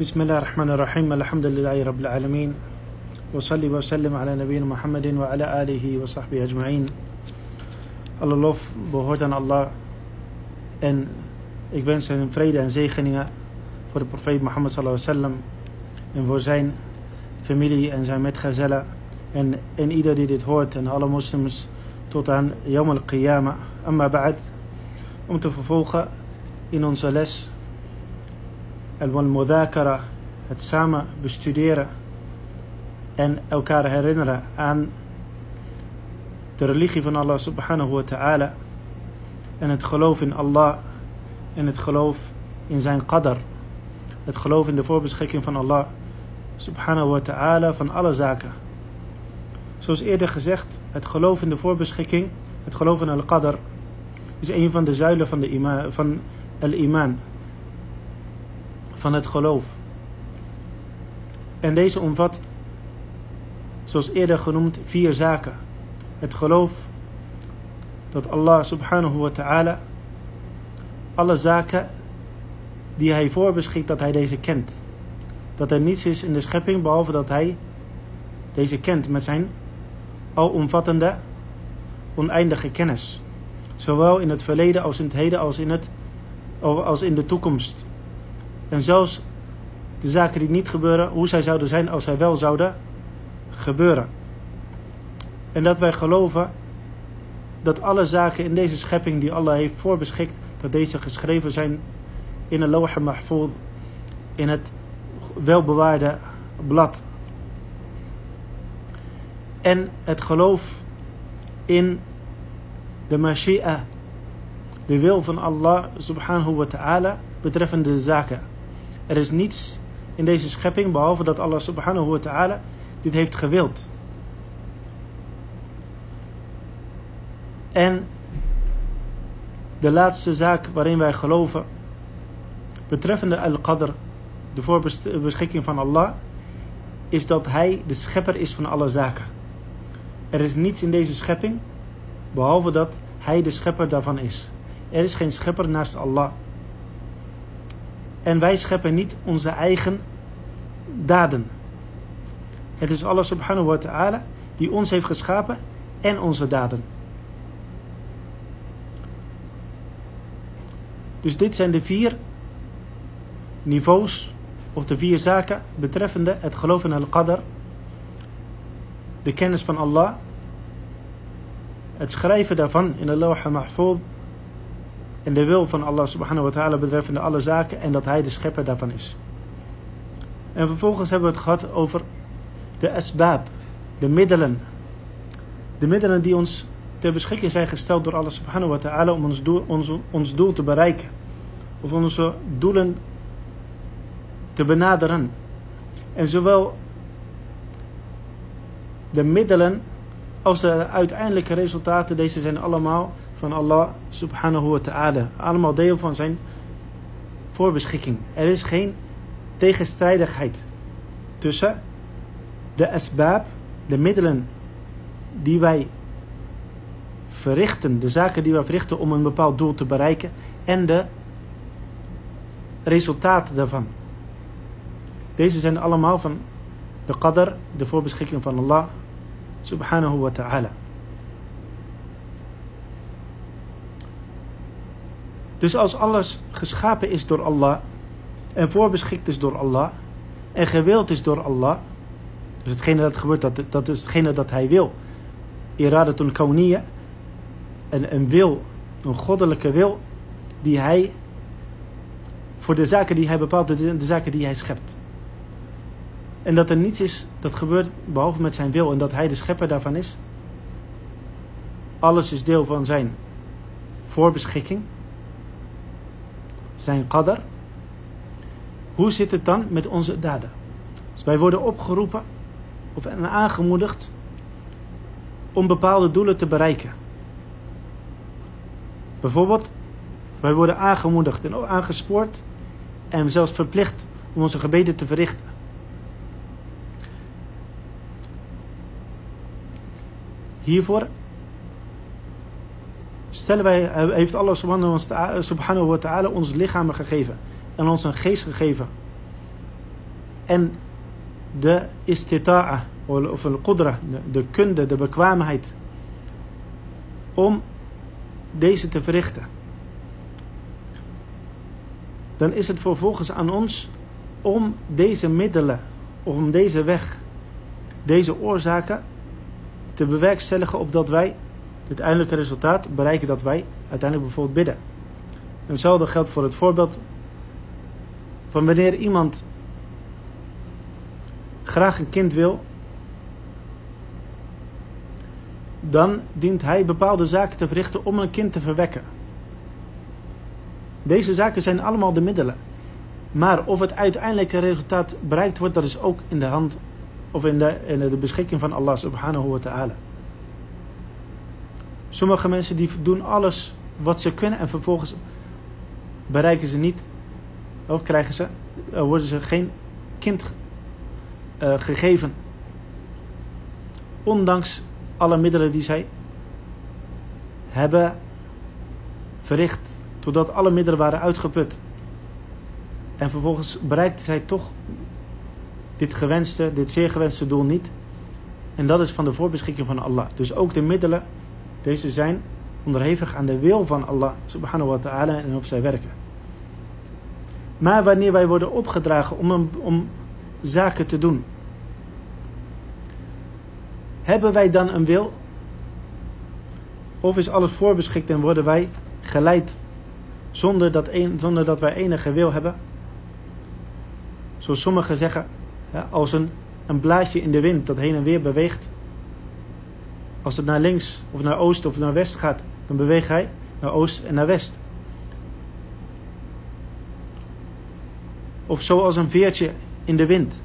[0.00, 2.54] بسم الله الرحمن الرحيم الحمد لله رب العالمين
[3.36, 6.86] وصلي وسلم على نبينا محمد وعلى آله وصحبه أجمعين
[8.20, 9.68] Alle lof behoort aan Allah
[10.78, 11.08] en
[11.70, 13.26] ik wens hem vrede en zegeningen
[13.90, 15.42] voor de profeet Mohammed sallallahu alaihi wasallam
[16.14, 16.72] en voor zijn
[17.42, 18.86] familie en zijn metgezellen
[19.32, 21.68] en, en ieder die dit hoort en alle moslims
[22.08, 23.54] tot aan Yom al-Qiyamah.
[23.84, 24.38] Amma ba'd,
[25.26, 26.08] om te vervolgen
[26.70, 27.49] in onze les
[29.00, 30.00] al-mudhakara,
[30.46, 31.88] het samen bestuderen
[33.14, 34.88] en elkaar herinneren aan
[36.56, 38.54] de religie van Allah subhanahu wa ta'ala
[39.58, 40.76] en het geloof in Allah
[41.54, 42.18] en het geloof
[42.66, 43.36] in zijn qadar.
[44.24, 45.84] Het geloof in de voorbeschikking van Allah
[46.56, 48.50] subhanahu wa ta'ala van alle zaken.
[49.78, 52.28] Zoals eerder gezegd, het geloof in de voorbeschikking,
[52.64, 53.54] het geloof in al-qadar,
[54.40, 56.20] is een van de zuilen van, de ima, van
[56.58, 57.18] al-iman,
[59.00, 59.64] van het geloof.
[61.60, 62.40] En deze omvat,
[63.84, 65.52] zoals eerder genoemd, vier zaken.
[66.18, 66.70] Het geloof
[68.10, 69.80] dat Allah subhanahu wa ta'ala
[71.14, 71.88] alle zaken
[72.96, 74.82] die hij voorbeschikt, dat hij deze kent.
[75.54, 77.56] Dat er niets is in de schepping behalve dat hij
[78.52, 79.48] deze kent met zijn
[80.34, 81.16] alomvattende,
[82.14, 83.20] oneindige kennis.
[83.76, 85.88] Zowel in het verleden als in het heden als in, het,
[86.60, 87.84] als in de toekomst.
[88.70, 89.20] En zelfs
[90.00, 92.74] de zaken die niet gebeuren, hoe zij zouden zijn als zij wel zouden
[93.50, 94.08] gebeuren.
[95.52, 96.50] En dat wij geloven
[97.62, 101.80] dat alle zaken in deze schepping die Allah heeft voorbeschikt, dat deze geschreven zijn
[102.48, 103.48] in een lawh mahfuz,
[104.34, 104.72] in het
[105.44, 106.18] welbewaarde
[106.66, 107.02] blad.
[109.60, 110.74] En het geloof
[111.64, 112.00] in
[113.08, 113.84] de mashi'a,
[114.86, 118.40] de wil van Allah subhanahu wa ta'ala betreffende de zaken.
[119.10, 119.78] Er is niets
[120.14, 122.60] in deze schepping behalve dat Allah subhanahu wa ta'ala
[123.00, 123.86] dit heeft gewild.
[127.72, 128.06] En
[129.78, 131.64] de laatste zaak waarin wij geloven,
[132.88, 133.90] betreffende al-qadr,
[134.54, 136.10] de voorbeschikking van Allah,
[137.08, 139.24] is dat Hij de schepper is van alle zaken.
[140.30, 141.58] Er is niets in deze schepping,
[142.32, 144.50] behalve dat Hij de schepper daarvan is.
[144.90, 146.30] Er is geen schepper naast Allah.
[148.22, 150.00] En wij scheppen niet onze eigen
[151.04, 151.46] daden.
[152.78, 154.22] Het is Allah subhanahu wa ta'ala
[154.56, 155.58] die ons heeft geschapen
[156.00, 156.82] en onze daden.
[161.20, 162.16] Dus dit zijn de vier
[163.62, 164.34] niveaus
[164.72, 167.38] of de vier zaken betreffende het geloof in al-qadr,
[169.22, 170.12] de kennis van Allah,
[171.96, 173.98] het schrijven daarvan in de lawha mahfuz
[175.22, 178.30] en de wil van Allah subhanahu wa ta'ala betreffende alle zaken en dat hij de
[178.30, 179.16] schepper daarvan is.
[180.52, 182.00] En vervolgens hebben we het gehad over
[182.78, 183.48] de asbab,
[183.98, 184.60] de middelen.
[185.78, 186.66] De middelen die ons
[186.98, 190.52] ter beschikking zijn gesteld door Allah subhanahu wa ta'ala om ons doel, ons, ons doel
[190.52, 191.08] te bereiken.
[191.80, 192.96] Of onze doelen
[194.52, 195.30] te benaderen.
[196.14, 196.76] En zowel
[199.10, 199.82] de middelen
[200.42, 205.28] als de uiteindelijke resultaten, deze zijn allemaal van Allah subhanahu wa ta'ala.
[205.36, 206.38] Allemaal deel van zijn
[207.52, 208.16] voorbeschikking.
[208.34, 208.94] Er is geen
[209.56, 210.62] tegenstrijdigheid
[211.38, 211.82] tussen
[212.74, 213.46] de asbab,
[213.86, 214.48] de middelen
[215.42, 215.86] die wij
[217.28, 220.30] verrichten, de zaken die wij verrichten om een bepaald doel te bereiken
[220.64, 221.04] en de
[222.82, 223.86] resultaten daarvan.
[225.34, 226.38] Deze zijn allemaal van
[227.06, 228.84] de qadr, de voorbeschikking van Allah
[229.62, 230.70] subhanahu wa ta'ala.
[235.60, 237.76] Dus als alles geschapen is door Allah
[238.54, 239.88] en voorbeschikt is door Allah
[240.52, 241.76] en gewild is door Allah,
[242.62, 244.92] dus hetgene dat gebeurt, dat, dat is hetgene dat hij wil.
[245.76, 246.84] Iradatul kawniyya,
[247.88, 248.62] een, een wil,
[249.02, 250.00] een goddelijke wil,
[250.62, 251.12] die hij
[252.58, 254.94] voor de zaken die hij bepaalt, de, de zaken die hij schept.
[256.42, 259.34] En dat er niets is dat gebeurt behalve met zijn wil en dat hij de
[259.34, 260.16] schepper daarvan is.
[261.98, 263.14] Alles is deel van zijn
[264.08, 264.80] voorbeschikking,
[266.82, 267.38] zijn qadar.
[268.94, 270.50] Hoe zit het dan met onze daden?
[271.14, 272.22] Dus wij worden opgeroepen
[272.94, 274.10] of aangemoedigd
[275.52, 276.92] om bepaalde doelen te bereiken.
[279.20, 279.70] Bijvoorbeeld,
[280.40, 282.42] wij worden aangemoedigd en aangespoord
[283.08, 285.44] en zelfs verplicht om onze gebeden te verrichten.
[290.62, 291.06] Hiervoor
[293.30, 294.54] stellen wij, heeft Allah
[295.40, 297.38] subhanahu wa ta'ala ons lichamen gegeven
[297.74, 298.86] en ons een geest gegeven
[300.46, 300.72] en
[301.60, 305.72] de istita'a of een qudra, de, de kunde, de bekwaamheid
[307.34, 307.62] om
[308.50, 309.46] deze te verrichten.
[312.36, 313.88] Dan is het vervolgens aan ons
[314.42, 315.80] om deze middelen,
[316.22, 317.16] om deze weg,
[318.02, 319.02] deze oorzaken
[319.94, 321.34] te bewerkstelligen opdat wij
[321.90, 324.76] het eindelijke resultaat bereiken dat wij uiteindelijk bijvoorbeeld bidden.
[325.66, 326.92] Hetzelfde geldt voor het voorbeeld
[328.50, 329.44] van wanneer iemand
[331.62, 332.60] graag een kind wil,
[335.80, 339.02] dan dient hij bepaalde zaken te verrichten om een kind te verwekken.
[341.02, 342.56] Deze zaken zijn allemaal de middelen.
[343.32, 346.76] Maar of het uiteindelijke resultaat bereikt wordt, dat is ook in de hand
[347.30, 349.94] of in de, in de beschikking van Allah subhanahu wa ta'ala.
[352.10, 355.14] Sommige mensen die doen alles wat ze kunnen en vervolgens
[356.26, 357.00] bereiken ze niet,
[357.86, 358.46] of krijgen ze,
[358.90, 359.70] worden ze geen
[360.18, 360.50] kind
[361.62, 362.32] uh, gegeven.
[364.22, 364.82] Ondanks
[365.16, 366.06] alle middelen die zij
[367.68, 368.16] hebben
[369.42, 371.78] verricht, totdat alle middelen waren uitgeput.
[373.16, 374.70] En vervolgens bereikte zij toch
[375.96, 377.90] dit gewenste, dit zeer gewenste doel niet.
[378.74, 380.26] En dat is van de voorbeschikking van Allah.
[380.34, 381.22] Dus ook de middelen,
[381.82, 382.42] deze zijn
[382.84, 386.10] onderhevig aan de wil van Allah subhanahu wa ta'ala en of zij werken.
[387.78, 390.08] Maar wanneer wij worden opgedragen om, om
[390.60, 391.44] zaken te doen,
[394.22, 395.32] hebben wij dan een wil?
[397.20, 398.88] Of is alles voorbeschikt en worden wij
[399.20, 399.72] geleid
[400.50, 402.74] zonder dat, zonder dat wij enige wil hebben?
[404.58, 405.46] Zoals sommigen zeggen,
[406.10, 406.50] als een,
[406.86, 408.88] een blaadje in de wind dat heen en weer beweegt.
[410.42, 413.48] Als het naar links of naar oost of naar west gaat, dan beweegt hij
[413.80, 414.78] naar oost en naar west.
[418.66, 419.70] Of zoals een veertje
[420.04, 420.60] in de wind.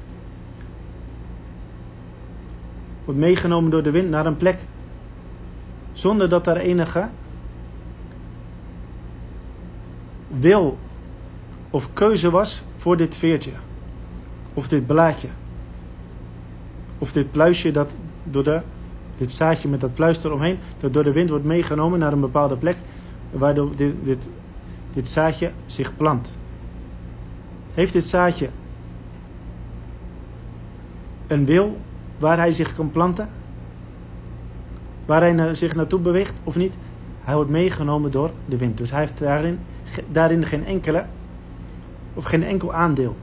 [3.04, 4.58] Wordt meegenomen door de wind naar een plek.
[5.92, 7.08] Zonder dat daar enige
[10.28, 10.78] wil
[11.70, 13.50] of keuze was voor dit veertje.
[14.54, 15.28] Of dit blaadje.
[16.98, 17.94] Of dit pluisje dat
[18.24, 18.60] door de,
[19.16, 22.56] dit zaadje met dat pluis eromheen, dat door de wind wordt meegenomen naar een bepaalde
[22.56, 22.76] plek,
[23.30, 24.26] waardoor dit, dit,
[24.92, 26.30] dit zaadje zich plant.
[27.74, 28.48] Heeft dit zaadje
[31.26, 31.76] een wil
[32.18, 33.28] waar hij zich kan planten?
[35.04, 36.72] Waar hij zich naartoe beweegt of niet?
[37.24, 38.78] Hij wordt meegenomen door de wind.
[38.78, 39.58] Dus hij heeft daarin,
[40.12, 41.04] daarin geen enkele
[42.14, 43.16] of geen enkel aandeel.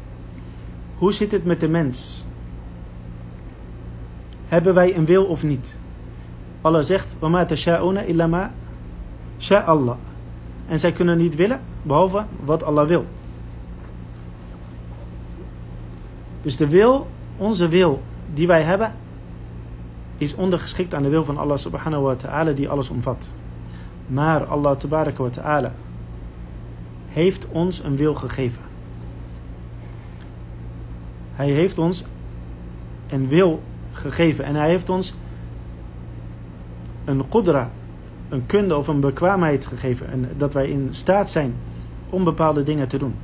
[0.98, 2.26] Hoe zit het met de mens?
[4.48, 5.74] Hebben wij een wil of niet?
[6.64, 8.52] Allah zegt: "Wama tasha'una illa ma
[9.66, 9.98] Allah."
[10.68, 13.06] En zij kunnen niet willen behalve wat Allah wil.
[16.42, 17.08] Dus de wil,
[17.38, 18.02] onze wil
[18.34, 18.94] die wij hebben,
[20.18, 23.30] is ondergeschikt aan de wil van Allah subhanahu wa ta'ala die alles omvat.
[24.08, 25.72] Maar Allah tabaraka wa ta'ala
[27.10, 28.62] heeft ons een wil gegeven.
[31.36, 32.04] Hij heeft ons
[33.10, 33.62] een wil
[33.92, 35.14] gegeven en hij heeft ons
[37.06, 37.70] een qudra,
[38.30, 40.10] een kunde of een bekwaamheid gegeven.
[40.10, 41.54] En dat wij in staat zijn
[42.10, 43.16] om bepaalde dingen te doen.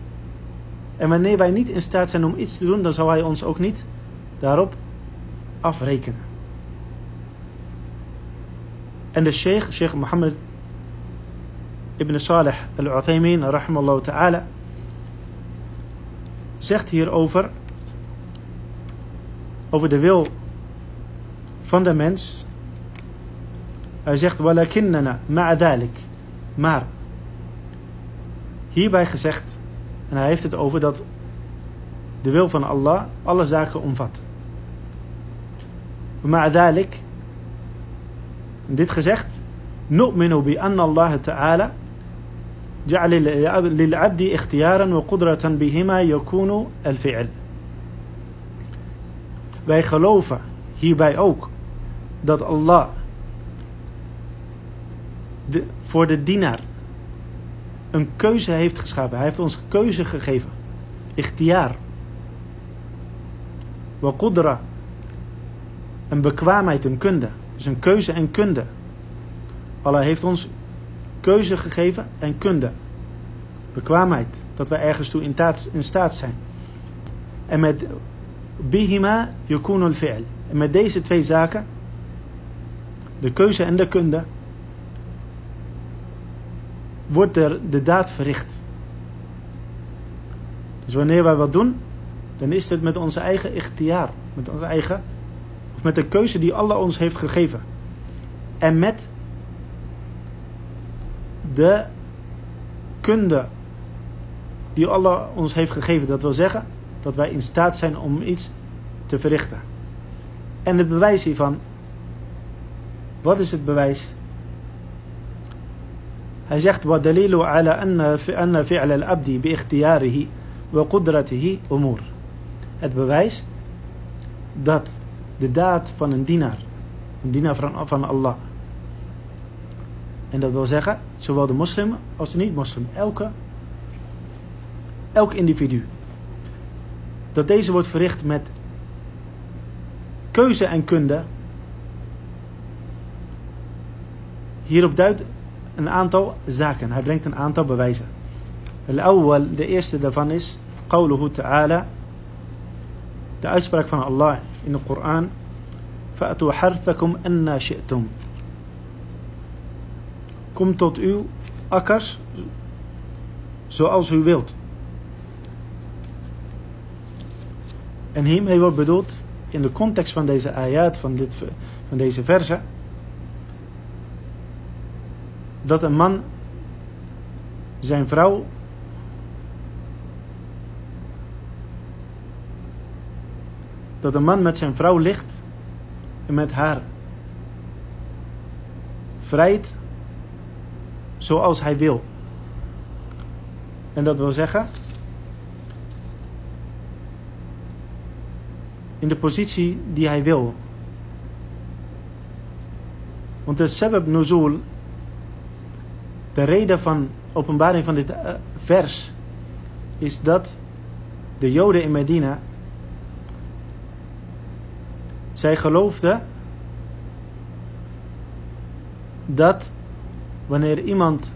[0.97, 3.43] En wanneer wij niet in staat zijn om iets te doen, dan zal hij ons
[3.43, 3.85] ook niet
[4.39, 4.75] daarop
[5.59, 6.19] afrekenen.
[9.11, 10.33] En de sheikh, sheikh Mohammed
[11.97, 14.45] ibn Salih al-Uthaymin, rahimallahu ta'ala,
[16.57, 17.49] zegt hierover,
[19.69, 20.27] over de wil
[21.63, 22.45] van de mens.
[24.08, 25.98] Hij zegt, walakinnana ma'adalik.
[26.54, 26.82] Maar,
[28.72, 29.42] hierbij gezegd,
[30.08, 31.02] en hij heeft het over dat
[32.22, 34.20] de wil van Allah alle zaken omvat.
[36.24, 37.00] Maar ذلك
[38.66, 39.26] dit gezegd
[39.90, 41.70] نؤمن بأن الله تعالى
[42.88, 43.10] جعل
[43.76, 47.28] للعبد اختيارا وقدرة بهما يكون الفعل
[49.64, 50.40] Wij geloven
[50.74, 51.48] hierbij ook
[52.20, 52.86] dat Allah
[55.85, 56.59] voor de dienaar
[57.91, 59.17] een keuze heeft geschapen.
[59.17, 60.49] Hij heeft ons keuze gegeven.
[61.13, 61.75] Ikhtiar.
[63.99, 64.59] Wa.
[66.09, 67.29] Een bekwaamheid, een kunde.
[67.55, 68.63] Dus een keuze en kunde.
[69.81, 70.49] Allah heeft ons
[71.21, 72.71] keuze gegeven en kunde.
[73.73, 74.27] Bekwaamheid.
[74.55, 75.35] Dat wij ergens toe in,
[75.71, 76.33] in staat zijn.
[77.47, 77.83] En met
[78.57, 80.25] bihima yakunu al-fi'l.
[80.49, 81.65] En met deze twee zaken,
[83.19, 84.23] de keuze en de kunde,
[87.09, 88.51] wordt er de daad verricht.
[90.85, 91.75] Dus wanneer wij wat doen,
[92.37, 95.03] dan is het met onze eigen ikhtiar, met onze eigen,
[95.75, 97.61] of met de keuze die Allah ons heeft gegeven.
[98.57, 99.07] En met
[101.53, 101.83] de
[103.01, 103.45] kunde
[104.73, 106.07] die Allah ons heeft gegeven.
[106.07, 106.65] Dat wil zeggen
[107.01, 108.49] dat wij in staat zijn om iets
[109.05, 109.59] te verrichten.
[110.63, 111.57] En het bewijs hiervan,
[113.21, 114.07] wat is het bewijs?
[116.49, 117.03] Hij zegt, wat
[121.79, 121.97] ala.
[122.79, 123.43] Het bewijs
[124.53, 124.97] dat
[125.37, 126.57] de daad van een dienaar,
[127.23, 128.33] een dienaar van, van Allah,
[130.29, 133.29] en dat wil zeggen, zowel de moslim als de niet-moslim, elke,
[135.11, 135.85] elk individu,
[137.31, 138.47] dat deze wordt verricht met
[140.31, 141.21] keuze en kunde.
[144.63, 145.21] Hierop duidt
[145.79, 146.91] een aantal zaken.
[146.91, 148.05] Hij brengt een aantal bewijzen.
[149.55, 150.57] De eerste daarvan is
[150.87, 151.87] qawluhu ta'ala.
[153.39, 155.29] De uitspraak van Allah in de Koran.
[156.13, 158.09] Fa'atu harthakum anna shi'tum.
[160.53, 161.25] Kom tot uw
[161.67, 162.19] akkers
[163.67, 164.55] zoals u wilt.
[168.11, 169.17] En hiermee wordt bedoeld
[169.49, 171.35] in de context van deze ayat, van, dit,
[171.89, 172.59] van deze verse
[175.61, 176.21] dat een man
[177.79, 178.45] zijn vrouw
[183.99, 185.33] dat een man met zijn vrouw ligt
[186.25, 186.81] en met haar
[189.27, 189.73] vrijt
[191.17, 192.03] zoals hij wil.
[193.93, 194.67] En dat wil zeggen
[198.99, 200.53] in de positie die hij wil.
[203.43, 204.59] Want de sebab nuzul,
[206.33, 208.33] de reden van openbaring van dit eh,
[208.63, 209.11] vers,
[209.97, 210.55] is dat
[211.37, 212.39] de Joden in Medina,
[215.33, 216.21] zij geloofden
[219.25, 219.71] dat
[220.47, 221.31] wanneer iemand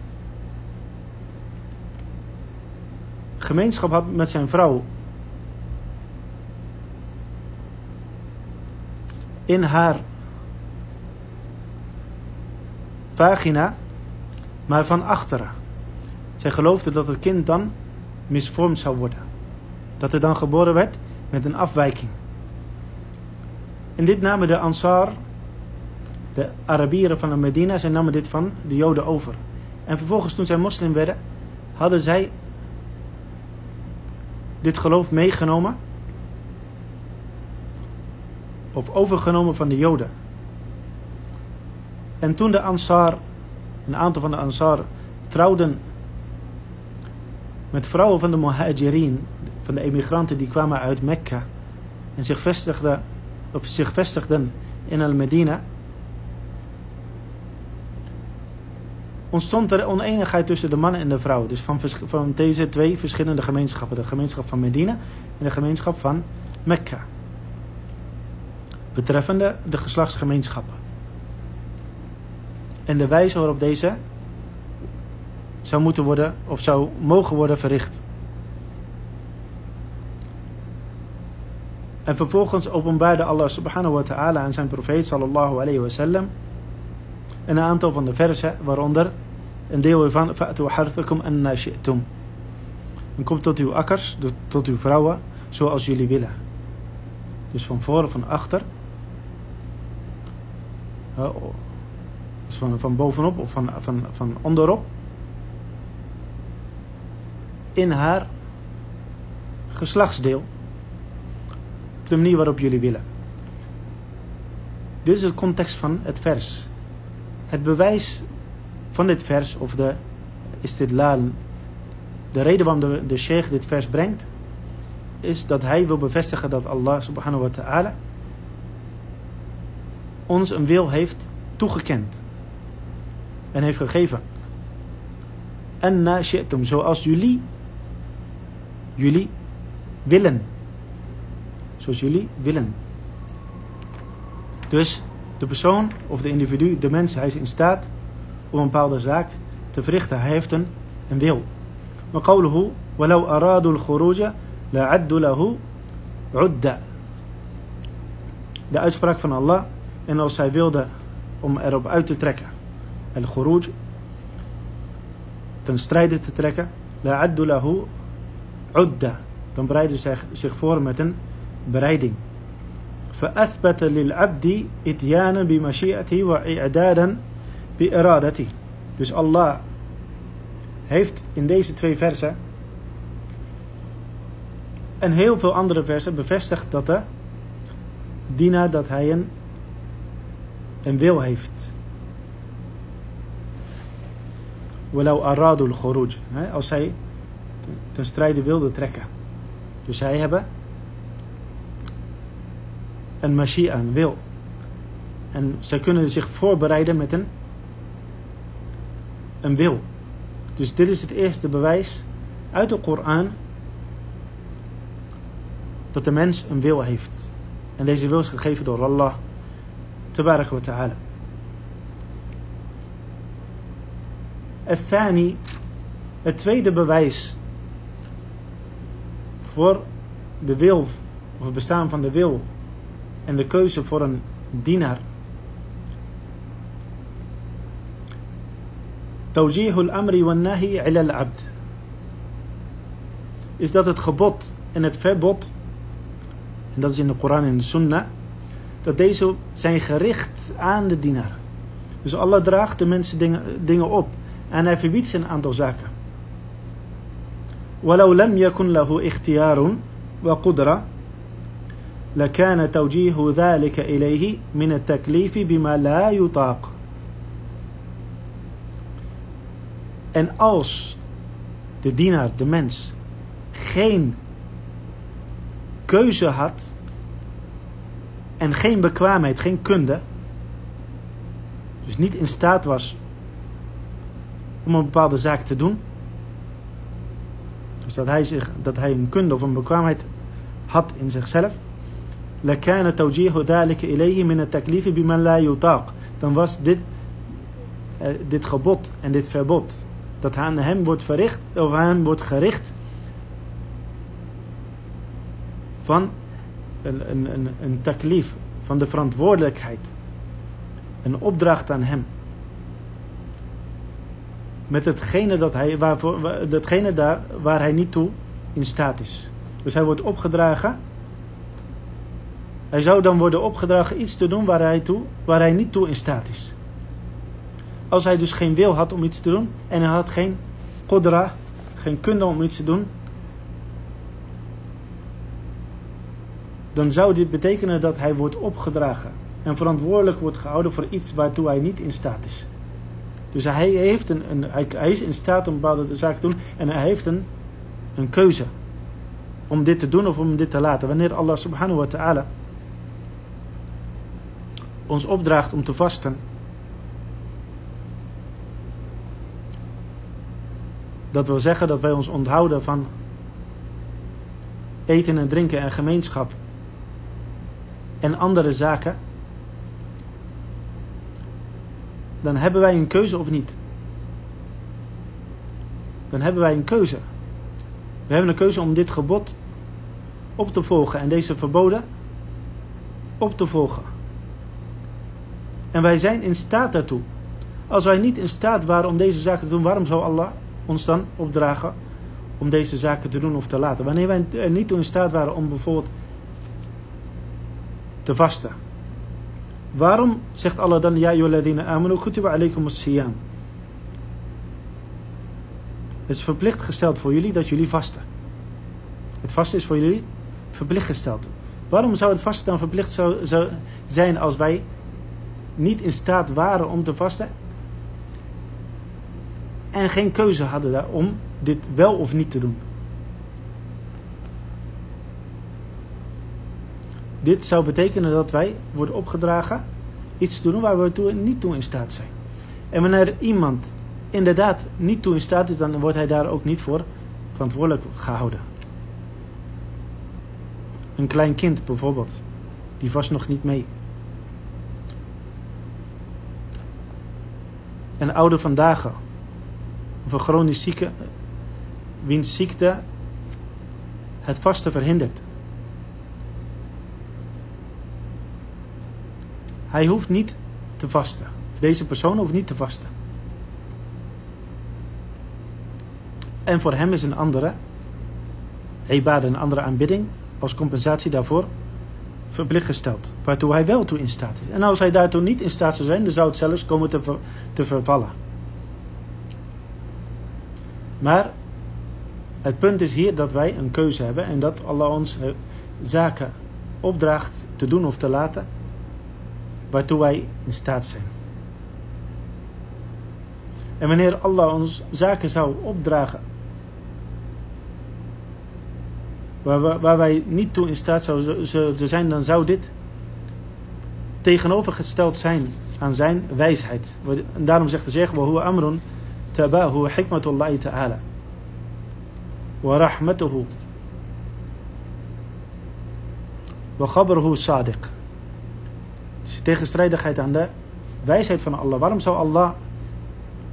[3.37, 4.83] gemeenschap had met zijn vrouw
[9.45, 9.99] in haar
[13.13, 13.75] vagina,
[14.65, 15.49] maar van achteren.
[16.35, 17.71] Zij geloofde dat het kind dan
[18.27, 19.19] misvormd zou worden.
[19.97, 20.95] Dat het dan geboren werd
[21.29, 22.09] met een afwijking.
[23.95, 25.09] En dit namen de Ansar,
[26.33, 29.33] de Arabieren van de Medina, zij namen dit van de Joden over.
[29.85, 31.17] En vervolgens toen zij moslim werden,
[31.73, 32.31] hadden zij
[34.61, 35.75] dit geloof meegenomen
[38.73, 40.09] of overgenomen van de Joden.
[42.19, 43.17] En toen de Ansar,
[43.87, 44.79] een aantal van de Ansar,
[45.27, 45.79] trouwden
[47.69, 49.25] met vrouwen van de Muhajirin,
[49.63, 51.43] van de emigranten die kwamen uit Mekka
[52.15, 53.01] en zich vestigden,
[53.51, 54.51] of zich vestigden
[54.85, 55.61] in Al-Medina,
[59.29, 61.49] ontstond er oneenigheid tussen de mannen en de vrouwen.
[61.49, 63.97] Dus van, van deze twee verschillende gemeenschappen.
[63.97, 64.91] De gemeenschap van Medina
[65.37, 66.23] en de gemeenschap van
[66.63, 66.99] Mekka
[68.93, 70.73] betreffende de geslachtsgemeenschappen.
[72.85, 73.93] En de wijze waarop deze
[75.61, 77.99] zou moeten worden of zou mogen worden verricht.
[82.03, 86.29] En vervolgens openbaarde Allah subhanahu wa ta'ala aan zijn profeet sallallahu alayhi wa sallam
[87.45, 89.11] een aantal van de versen, waaronder
[89.69, 92.05] een deel ervan fa'tu harthakum anna shi'tum.
[93.17, 96.29] En kom tot uw akkers, tot uw vrouwen, zoals jullie willen.
[97.51, 98.61] Dus van voor van achter
[102.47, 104.85] dus van, van bovenop of van, van, van onderop.
[107.73, 108.27] In haar
[109.73, 110.43] geslachtsdeel.
[112.03, 113.01] Op de manier waarop jullie willen.
[115.03, 116.67] Dit is het context van het vers.
[117.47, 118.21] Het bewijs
[118.91, 119.93] van dit vers, of de
[120.61, 121.19] istidlal,
[122.31, 124.25] de reden waarom de, de sheikh dit vers brengt,
[125.19, 127.95] is dat hij wil bevestigen dat Allah subhanahu wa ta'ala
[130.25, 132.13] ons een wil heeft toegekend
[133.52, 134.20] En heeft gegeven.
[135.78, 137.40] En na shi'tum, zoals jullie,
[138.94, 139.28] jullie
[140.02, 140.42] willen.
[141.76, 142.74] Zoals jullie willen.
[144.68, 145.02] Dus
[145.38, 147.86] de persoon of de individu, de mens, hij is in staat
[148.50, 149.30] om een bepaalde zaak
[149.70, 150.20] te verrichten.
[150.20, 150.66] Hij heeft een,
[151.08, 151.42] een wil.
[152.12, 154.22] وقوله ولو أرادوا الخروج
[154.72, 155.56] لعدوا له
[156.34, 156.78] عدة
[158.70, 159.62] De uitspraak van Allah
[160.04, 160.86] en als zij wilde
[161.40, 162.46] om erop uit te trekken,
[163.14, 163.68] al-khuruj,
[165.62, 166.68] ten strijde te trekken,
[167.00, 167.82] la'addu lahu
[168.74, 169.20] udda.
[169.58, 171.14] dan bereiden zij zich voor met een
[171.64, 172.12] bereiding.
[173.10, 177.16] فأثبت للعبد إتيانا بمشيئته وإعدادا
[177.78, 178.46] بإرادته.
[178.96, 179.56] Dus Allah
[180.86, 182.36] heeft in deze twee versen
[184.98, 186.98] en heel veel andere versen bevestigd dat de
[188.34, 189.28] dienaar dat hij een,
[190.82, 191.71] een wil heeft.
[194.93, 196.17] Walau aradul khuruj.
[196.53, 196.93] Als zij
[197.91, 199.03] ten strijde wilde trekken.
[199.85, 200.45] Dus zij hebben
[203.19, 204.17] een machia, een wil.
[205.31, 207.25] En zij kunnen zich voorbereiden met een,
[209.41, 209.81] een wil.
[210.55, 212.03] Dus dit is het eerste bewijs
[212.51, 213.29] uit de Koran
[215.91, 217.31] dat de mens een wil heeft.
[217.75, 219.13] En deze wil is gegeven door Allah.
[220.11, 220.95] Tabarak wa ta'ala.
[224.72, 225.36] Het thani,
[226.22, 227.36] het tweede bewijs
[229.52, 229.80] voor
[230.38, 230.86] de wil,
[231.38, 232.40] of het bestaan van de wil
[233.24, 234.98] en de keuze voor een dienaar.
[239.38, 241.40] توجيه الأمر والنهي على العبد
[243.56, 245.50] is dat het gebod en het verbod
[246.74, 248.04] en dat is in de Koran en de Sunnah
[248.82, 251.36] dat deze zijn gericht aan de dienaar
[252.02, 254.08] dus Allah draagt de mensen dingen, dingen op
[254.52, 255.96] en hij verbiedt ze een aantal zaken
[257.82, 259.74] ولو لم يكن له اختيار
[260.24, 260.82] وقدرة
[262.16, 266.70] لكان توجيه ذلك إليه من التكليف بما لا يطاق
[270.12, 270.96] En als
[271.80, 272.92] de dienaar, de mens,
[273.52, 274.14] geen
[275.84, 276.62] keuze had
[278.36, 280.00] en geen bekwaamheid, geen kunde,
[281.86, 282.96] dus niet in staat was
[284.64, 285.78] om een bepaalde zaak te doen,
[287.84, 290.04] dus dat hij, zich, dat hij een kunde of een bekwaamheid
[290.66, 291.52] had in zichzelf,
[292.44, 296.78] لكان توجيه ذلك إليه من التكليف بمن لا يطاق dan was dit,
[298.02, 299.74] uh, dit gebod en dit verbod
[300.20, 302.72] dat aan hem wordt verricht of aan hem wordt gericht
[305.82, 306.10] van
[306.82, 308.34] een, een, een, een taklif,
[308.64, 309.78] van de verantwoordelijkheid.
[311.02, 312.06] Een opdracht aan hem.
[314.67, 318.09] Met hetgene, dat hij, waarvoor, datgene daar waar hij niet toe
[318.53, 319.29] in staat is.
[319.63, 320.77] Dus hij wordt opgedragen.
[322.69, 325.87] Hij zou dan worden opgedragen iets te doen waar hij, toe, waar hij niet toe
[325.87, 326.53] in staat is.
[327.89, 330.37] Als hij dus geen wil had om iets te doen en hij had geen
[330.85, 331.33] qudra,
[331.75, 332.85] geen kunde om iets te doen,
[336.73, 339.11] dan zou dit betekenen dat hij wordt opgedragen
[339.43, 342.45] en verantwoordelijk wordt gehouden voor iets waartoe hij niet in staat is.
[343.33, 346.69] Dus hij, heeft een, een hij, is in staat om bepaalde zaken te doen en
[346.69, 347.25] hij heeft een,
[347.95, 348.43] een keuze
[349.47, 350.87] om dit te doen of om dit te laten.
[350.87, 352.25] Wanneer Allah subhanahu wa ta'ala
[354.87, 356.17] ons opdraagt om te vasten,
[361.11, 362.87] dat wil zeggen dat wij ons onthouden van
[364.85, 366.31] eten en drinken en gemeenschap
[367.99, 368.95] en andere zaken,
[372.23, 373.55] dan hebben wij een keuze of niet.
[376.07, 376.97] Dan hebben wij een keuze.
[378.07, 379.35] We hebben een keuze om dit gebod
[380.35, 381.83] op te volgen en deze verboden
[383.17, 383.83] op te volgen.
[385.71, 386.99] En wij zijn in staat daartoe.
[387.67, 390.29] Als wij niet in staat waren om deze zaken te doen, waarom zou Allah
[390.65, 391.73] ons dan opdragen
[392.37, 393.85] om deze zaken te doen of te laten?
[393.85, 395.89] Wanneer wij er niet toe in staat waren om bijvoorbeeld
[398.03, 398.62] te vasten.
[399.73, 403.15] Waarom zegt Allah dan, ja ayyuhalladhina amanu kutiba alaykum as-siyam?
[406.05, 408.01] Het is verplicht gesteld voor jullie dat jullie vasten.
[409.21, 410.03] Het vasten is voor jullie
[410.51, 411.25] verplicht gesteld.
[411.69, 413.47] Waarom zou het vasten dan verplicht zou, zou
[413.85, 414.63] zijn als wij
[415.55, 417.29] niet in staat waren om te vasten
[419.71, 422.57] en geen keuze hadden om dit wel of niet te doen?
[427.23, 429.63] Dit zou betekenen dat wij worden opgedragen
[430.17, 432.07] iets te doen waar we toe, niet toe in staat zijn.
[432.69, 433.65] En wanneer iemand
[434.09, 436.83] inderdaad niet toe in staat is, dan wordt hij daar ook niet voor
[437.31, 438.39] verantwoordelijk gehouden.
[440.95, 442.11] Een klein kind bijvoorbeeld,
[442.77, 443.65] die vast nog niet mee.
[447.97, 448.91] Een oude vandaag,
[450.05, 450.89] of een chronisch zieke,
[452.05, 452.75] wiens ziekte
[454.21, 455.22] het vaste verhindert.
[459.73, 460.35] Hij hoeft niet
[460.77, 461.25] te vasten.
[461.59, 462.89] Deze persoon hoeft niet te vasten.
[466.43, 467.51] En voor hem is een andere
[468.87, 470.05] ibadah en andere aanbidding
[470.39, 471.45] als compensatie daarvoor
[472.29, 473.09] verplicht gesteld.
[473.23, 474.53] Waartoe hij wel toe in staat is.
[474.53, 476.99] En als hij daartoe niet in staat zou zijn, dan zou het zelfs komen te,
[477.53, 478.09] te vervallen.
[480.99, 481.31] Maar
[482.41, 485.29] het punt is hier dat wij een keuze hebben en dat Allah ons eh,
[485.81, 486.31] zaken
[486.79, 488.45] opdraagt te doen of te laten
[489.72, 491.02] waartoe wij in staat zijn.
[493.78, 496.20] En wanneer Allah ons zaken zou opdragen
[499.42, 502.70] waar, waar wij niet toe in staat zouden zijn, dan zou dit
[504.20, 505.46] tegenovergesteld zijn
[505.78, 506.96] aan zijn wijsheid.
[507.34, 508.78] En daarom zegt de sheikh, وهو أمر
[509.34, 510.98] تباه حكمة الله تعالى
[512.62, 513.44] ورحمته
[516.80, 517.90] وخبره صادق.
[519.43, 520.47] Tegenstrijdigheid aan de
[521.03, 521.79] wijsheid van Allah.
[521.79, 522.51] Waarom zou Allah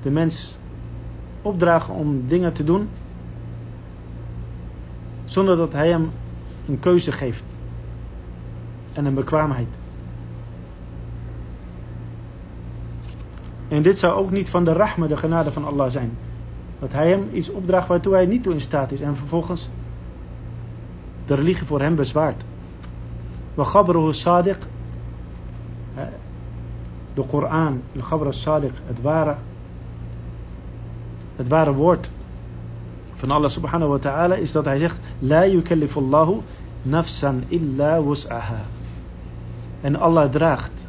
[0.03, 0.57] de mens
[1.43, 2.89] opdragen om dingen te doen
[5.25, 6.11] zonder dat hij hem
[6.69, 7.45] een keuze geeft
[8.93, 9.69] en een bekwaamheid?
[13.69, 16.11] En dit zou ook niet van de rahma, de genade van Allah zijn.
[16.79, 19.01] Dat hij hem iets opdraagt waartoe hij niet toe in staat is.
[19.01, 19.69] En vervolgens
[21.27, 22.43] de religie voor hem bezwaart.
[23.55, 24.59] Wa ghabruhu sadiq.
[27.15, 29.35] De Koran, de ghabr sadiq, het ware,
[31.37, 32.11] het ware woord
[33.15, 36.41] van Allah subhanahu wa ta'ala is dat hij zegt La yukallifullahu
[36.83, 38.61] nafsan illa wus'aha.
[39.81, 40.87] En Allah draagt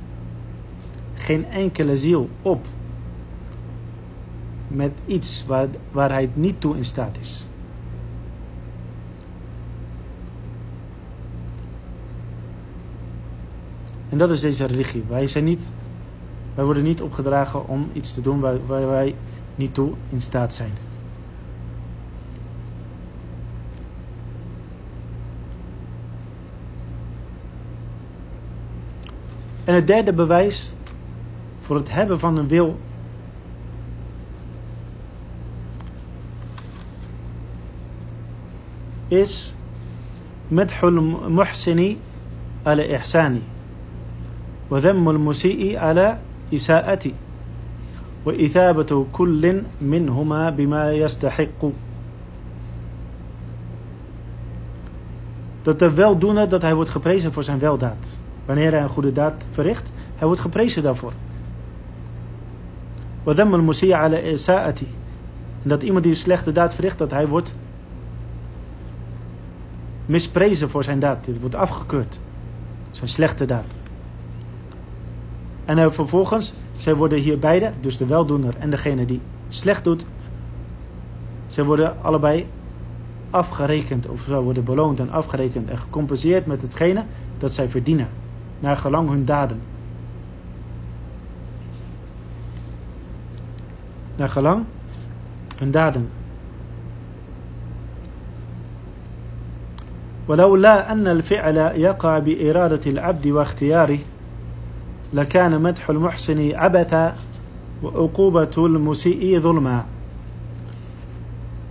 [1.15, 2.65] geen enkele ziel op
[4.67, 7.45] met iets waar, waar hij niet toe in staat is.
[14.09, 15.03] En dat is deze religie.
[15.07, 15.61] Wij, zijn niet,
[16.54, 19.14] wij worden niet opgedragen om iets te doen waar, waar wij
[19.54, 20.72] niet toe in staat zijn.
[29.64, 30.74] En het derde bewijs
[31.60, 32.78] voor het hebben van een wil
[39.08, 39.54] is
[40.50, 41.96] مدح المحسن
[42.66, 43.42] على إحساني
[44.70, 46.18] وذم المسيء على
[46.52, 47.14] إساءتي
[48.24, 51.72] وإثابة كل منهما بما يستحق
[55.62, 58.06] Dat de weldoener, dat hij wordt geprezen voor zijn weldaad.
[58.44, 61.12] Wanneer hij een goede daad verricht, hij wordt geprezen daarvoor.
[63.24, 64.86] وذم المسيء على إساءتي.
[65.62, 67.54] En dat iemand die een slechte daad verricht, dat hij wordt
[70.06, 71.24] misprezen voor zijn daad.
[71.24, 72.18] Dit wordt afgekeurd.
[72.90, 73.66] Zijn slechte daad.
[75.64, 80.04] En uh, vervolgens, zij worden hier beide, dus de weldoener en degene die slecht doet,
[81.46, 82.46] zij worden allebei
[83.30, 87.02] afgerekend, of zij worden beloond en afgerekend en gecompenseerd met hetgene
[87.38, 88.08] dat zij verdienen,
[88.58, 89.60] naar gelang hun daden.
[94.16, 94.64] Naar gelang
[95.56, 96.08] hun daden.
[100.28, 103.98] ولولا أن الفعل يقع بإرادة العبد واختياره
[105.12, 107.14] لكان مدح المحسن عبثا
[107.82, 109.84] وعقوبة المسيء ظلما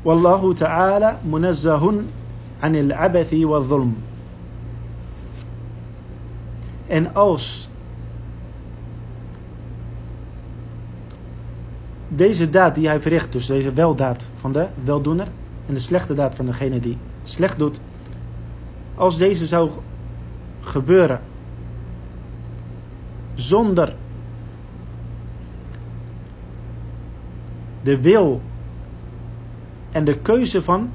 [0.06, 1.94] والله تعالى منزه
[2.64, 3.96] عن العبث والظلم
[6.88, 7.70] En als
[12.08, 15.28] deze daad die hij verricht, dus deze weldaad van de weldoener
[15.68, 17.80] en de slechte daad van degene die slecht doet,
[18.96, 19.72] als deze zou
[20.62, 21.20] gebeuren
[23.41, 23.95] zonder
[27.83, 28.41] de wil
[29.91, 30.91] en de keuze van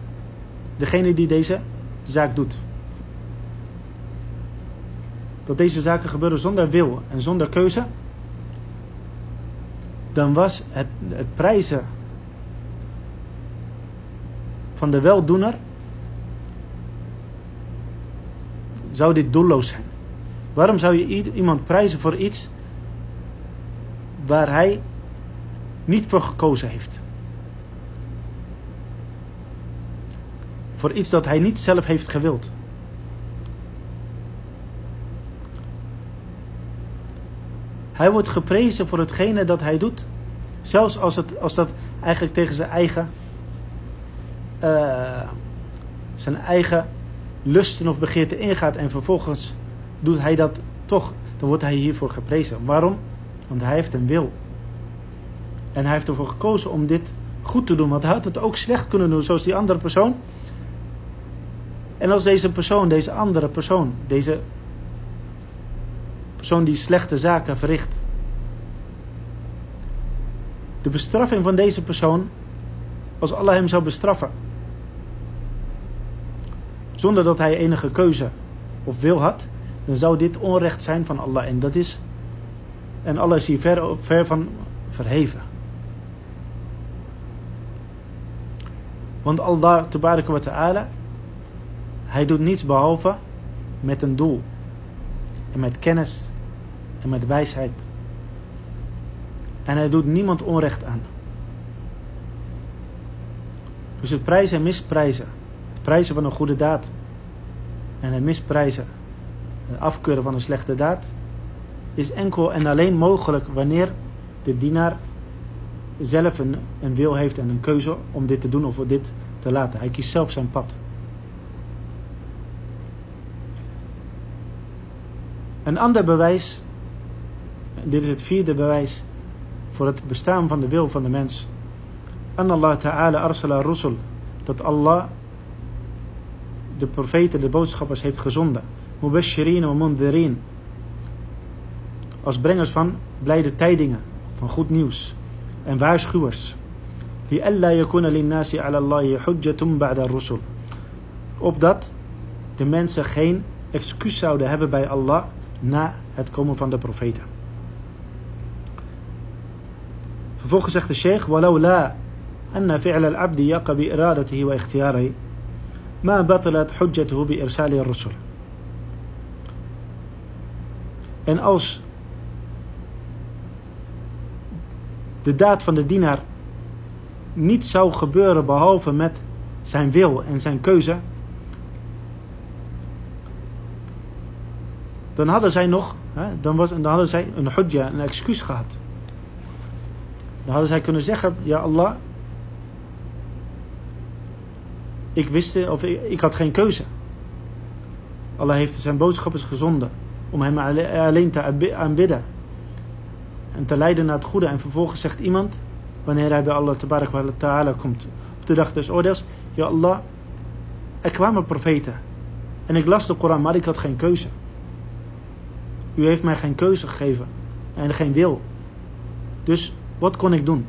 [0.77, 1.59] degene die deze
[2.03, 2.57] zaak doet.
[5.43, 7.85] Dat deze zaken gebeuren zonder wil en zonder keuze,
[10.13, 11.85] dan was het, het prijzen
[14.73, 15.55] van de weldoener
[18.91, 19.94] zou dit doelloos zijn.
[20.55, 22.49] Waarom zou je iemand prijzen voor iets
[24.25, 24.81] waar hij
[25.85, 26.99] niet voor gekozen heeft?
[30.75, 32.49] Voor iets dat hij niet zelf heeft gewild.
[37.93, 40.05] Hij wordt geprezen voor hetgene dat hij doet.
[40.61, 41.69] Zelfs als, het, als dat
[42.01, 43.09] eigenlijk tegen zijn eigen,
[44.63, 45.21] uh,
[46.15, 46.87] zijn eigen
[47.43, 49.53] lusten of begeerten ingaat en vervolgens
[50.05, 52.65] doet hij dat toch, dan wordt hij hiervoor geprezen.
[52.65, 52.97] Waarom?
[53.47, 54.31] Want hij heeft een wil.
[55.73, 57.89] En hij heeft ervoor gekozen om dit goed te doen.
[57.89, 60.15] Want hij had het ook slecht kunnen doen, zoals die andere persoon.
[61.97, 64.39] En als deze persoon, deze andere persoon, deze
[66.35, 67.95] persoon die slechte zaken verricht,
[70.81, 72.29] de bestraffing van deze persoon,
[73.19, 74.29] als Allah hem zou bestraffen,
[76.95, 78.29] zonder dat hij enige keuze
[78.83, 79.47] of wil had,
[79.85, 81.47] dan zou dit onrecht zijn van Allah.
[81.47, 81.99] En dat is,
[83.03, 84.47] en Allah is hier ver, ver van
[84.89, 85.41] verheven.
[89.21, 90.87] Want Allah tabaraka wa ta'ala,
[92.05, 93.15] hij doet niets behalve
[93.79, 94.41] met een doel.
[95.53, 96.29] En met kennis
[97.01, 97.71] en met wijsheid.
[99.63, 101.01] En hij doet niemand onrecht aan.
[103.99, 105.25] Dus het prijzen en misprijzen.
[105.73, 106.85] Het prijzen van een goede daad.
[107.99, 108.85] En het misprijzen.
[109.67, 111.13] Het afkeuren van een slechte daad.
[111.93, 113.91] Is enkel en alleen mogelijk wanneer
[114.43, 114.97] de dienaar
[115.99, 119.51] zelf een, een wil heeft en een keuze om dit te doen of dit te
[119.51, 119.79] laten.
[119.79, 120.75] Hij kiest zelf zijn pad.
[125.63, 126.61] Een ander bewijs,
[127.83, 129.03] dit is het vierde bewijs
[129.71, 131.47] voor het bestaan van de wil van de mens.
[132.35, 133.97] Allah Ta'ala arsala rusul.
[134.43, 135.03] Dat Allah
[136.77, 138.63] de profeten, de boodschappers heeft gezonden
[139.04, 140.40] Mubashirin wa mundhirin.
[142.22, 144.00] Als brengers van blijde tijdingen,
[144.38, 145.14] van goed nieuws.
[145.64, 146.54] En waarschuwers.
[147.30, 150.38] لئلا يكون للناس على الله حجة بعد الرسل.
[151.38, 151.92] Opdat
[152.56, 155.24] de mensen geen excuus zouden hebben bij Allah
[155.60, 157.22] na het komen van de profeten.
[160.36, 161.94] Vervolgens zegt de sheikh, ولو لا
[162.56, 165.10] أن فعل العبد يقع بإرادته واختياره
[166.02, 168.10] ما بطلت حجته بإرسال الرسل.
[171.25, 171.81] En als
[175.21, 176.19] de daad van de dienaar
[177.33, 179.17] niet zou gebeuren behalve met
[179.61, 180.97] zijn wil en zijn keuze,
[185.13, 188.77] dan hadden zij nog, hè, dan, was, dan hadden zij een hujja, een excuus gehad.
[190.43, 191.95] Dan hadden zij kunnen zeggen, ja Allah,
[195.13, 196.83] ik wist, of ik, ik had geen keuze.
[198.35, 199.89] Allah heeft zijn boodschappers gezonden
[200.29, 202.23] om hem alleen te aanbidden
[203.55, 204.45] en te leiden naar het goede.
[204.45, 205.57] En vervolgens zegt iemand,
[206.03, 206.75] wanneer hij bij Allah
[207.37, 208.07] ta'ala komt,
[208.39, 209.97] op de dag des oordeels, ja Allah,
[211.01, 211.93] er kwamen profeten
[212.65, 214.27] en ik las de Koran, maar ik had geen keuze.
[215.95, 217.25] U heeft mij geen keuze gegeven
[217.75, 218.41] en geen wil.
[219.43, 220.65] Dus wat kon ik doen?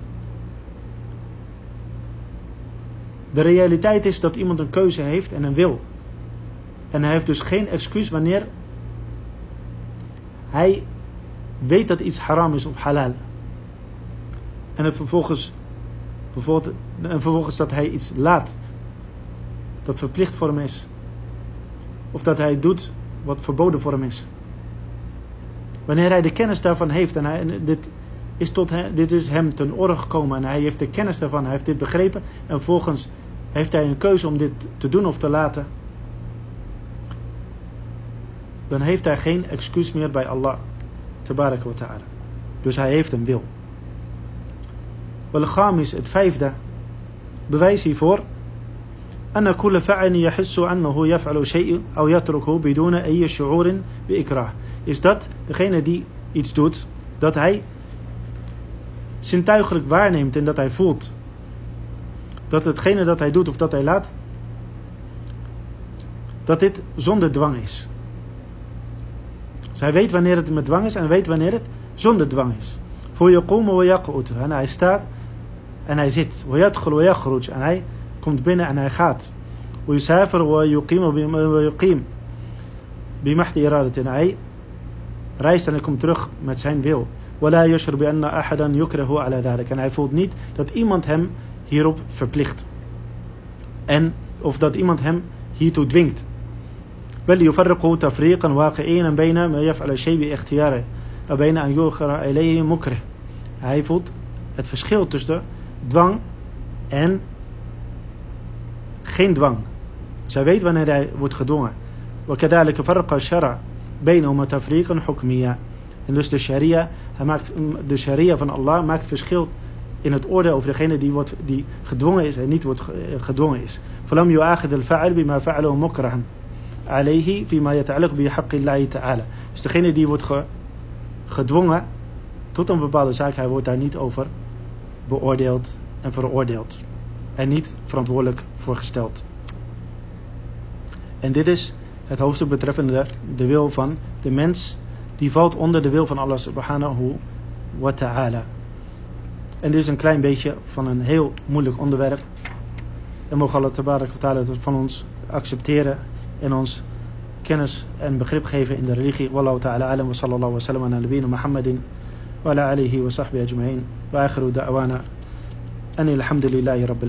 [3.30, 5.80] De realiteit is dat iemand een keuze heeft en een wil.
[6.90, 8.46] En hij heeft dus geen excuus wanneer
[10.50, 10.82] hij
[11.58, 13.14] weet dat iets haram is of halal.
[14.74, 15.52] En het vervolgens,
[17.02, 18.54] en vervolgens dat hij iets laat
[19.82, 20.86] dat verplicht voor hem is.
[22.10, 22.92] Of dat hij doet
[23.24, 24.26] wat verboden voor hem is.
[25.84, 27.88] Wanneer hij de kennis daarvan heeft en, hij, dit,
[28.36, 31.42] is tot hem, dit is hem ten oren gekomen en hij heeft de kennis daarvan,
[31.42, 33.08] hij heeft dit begrepen en vervolgens
[33.52, 35.66] heeft hij een keuze om dit te doen of te laten,
[38.67, 40.55] dan heeft hij geen excuus meer bij Allah.
[41.21, 42.03] Tabarak wa ta'ala.
[42.61, 43.43] Dus hij heeft een wil.
[45.79, 46.51] is het vijfde
[47.47, 48.19] bewijs hiervoor
[49.37, 53.75] أن كل فعل يحس أنه يفعل شيء أو يتركه بدون أي شعور
[54.07, 54.51] بإكراه
[54.83, 56.85] is dat degene die iets doet
[57.19, 57.63] dat hij
[59.19, 61.11] zintuigelijk waarneemt en dat hij voelt
[62.47, 64.11] dat hetgene dat hij doet of dat hij laat
[66.43, 67.87] dat dit zonder dwang is
[69.76, 71.62] Zij weet wanneer het met dwang is en weet wanneer het
[71.94, 72.78] zonder dwang is.
[73.12, 74.00] Voor je komen we.
[74.40, 75.04] En hij staat
[75.86, 76.44] en hij zit.
[76.50, 77.82] En hij
[78.18, 79.32] komt binnen en hij gaat.
[83.94, 84.36] En hij
[85.36, 87.06] reist en hij komt terug met zijn wil.
[89.68, 91.30] En hij voelt niet dat iemand hem
[91.64, 92.64] hierop verplicht.
[93.84, 96.24] En of dat iemand hem hiertoe dwingt.
[97.27, 100.83] بل يفرق تفريقا واقعيا بين ما يفعل الشيء باختياره
[101.31, 102.97] وبين أن يؤخر إليه مكره.
[103.59, 104.11] Hij voelt
[104.55, 105.41] het verschil tussen
[105.87, 106.19] dwang
[106.87, 107.21] en
[109.01, 109.57] geen dwang.
[110.25, 111.71] Zij weet wanneer hij wordt gedwongen.
[112.27, 113.57] وكذلك فرق الشرع
[114.03, 115.57] بينهما تفريقا حكميا.
[116.05, 117.51] En dus de sharia, hij maakt,
[117.87, 119.49] de sharia van Allah maakt verschil
[120.01, 122.81] in het oordeel over degene die, wordt, die gedwongen is en niet wordt
[123.17, 123.79] gedwongen is.
[124.05, 126.19] فلم يؤاخذ الفاعل بما فعله مكرها
[126.88, 127.72] alayhi fima
[128.14, 129.24] bi ta'ala.
[129.52, 130.24] Dus degene die wordt
[131.26, 131.84] gedwongen
[132.52, 134.26] tot een bepaalde zaak, hij wordt daar niet over
[135.08, 136.78] beoordeeld en veroordeeld.
[137.34, 139.24] En niet verantwoordelijk voor gesteld.
[141.20, 141.74] En dit is
[142.06, 143.04] het hoofdstuk betreffende
[143.36, 144.78] de wil van de mens.
[145.16, 147.16] Die valt onder de wil van Allah subhanahu
[147.78, 148.44] wa ta'ala.
[149.60, 152.20] En dit is een klein beetje van een heel moeilijk onderwerp.
[153.28, 155.98] En mogen Allah tabarak wa ta'ala van ons accepteren
[156.42, 156.82] en ons
[157.42, 159.30] kennis en begrip geven in de religie.
[159.30, 161.82] Wallahu ta'ala alam wa sallallahu wa sallam ala nabiyina Muhammadin
[162.44, 163.84] wa ala alihi wa sahbihi ajma'in.
[164.12, 165.00] Wa akhiru da'wana.
[165.98, 167.04] أن الحمد لله رب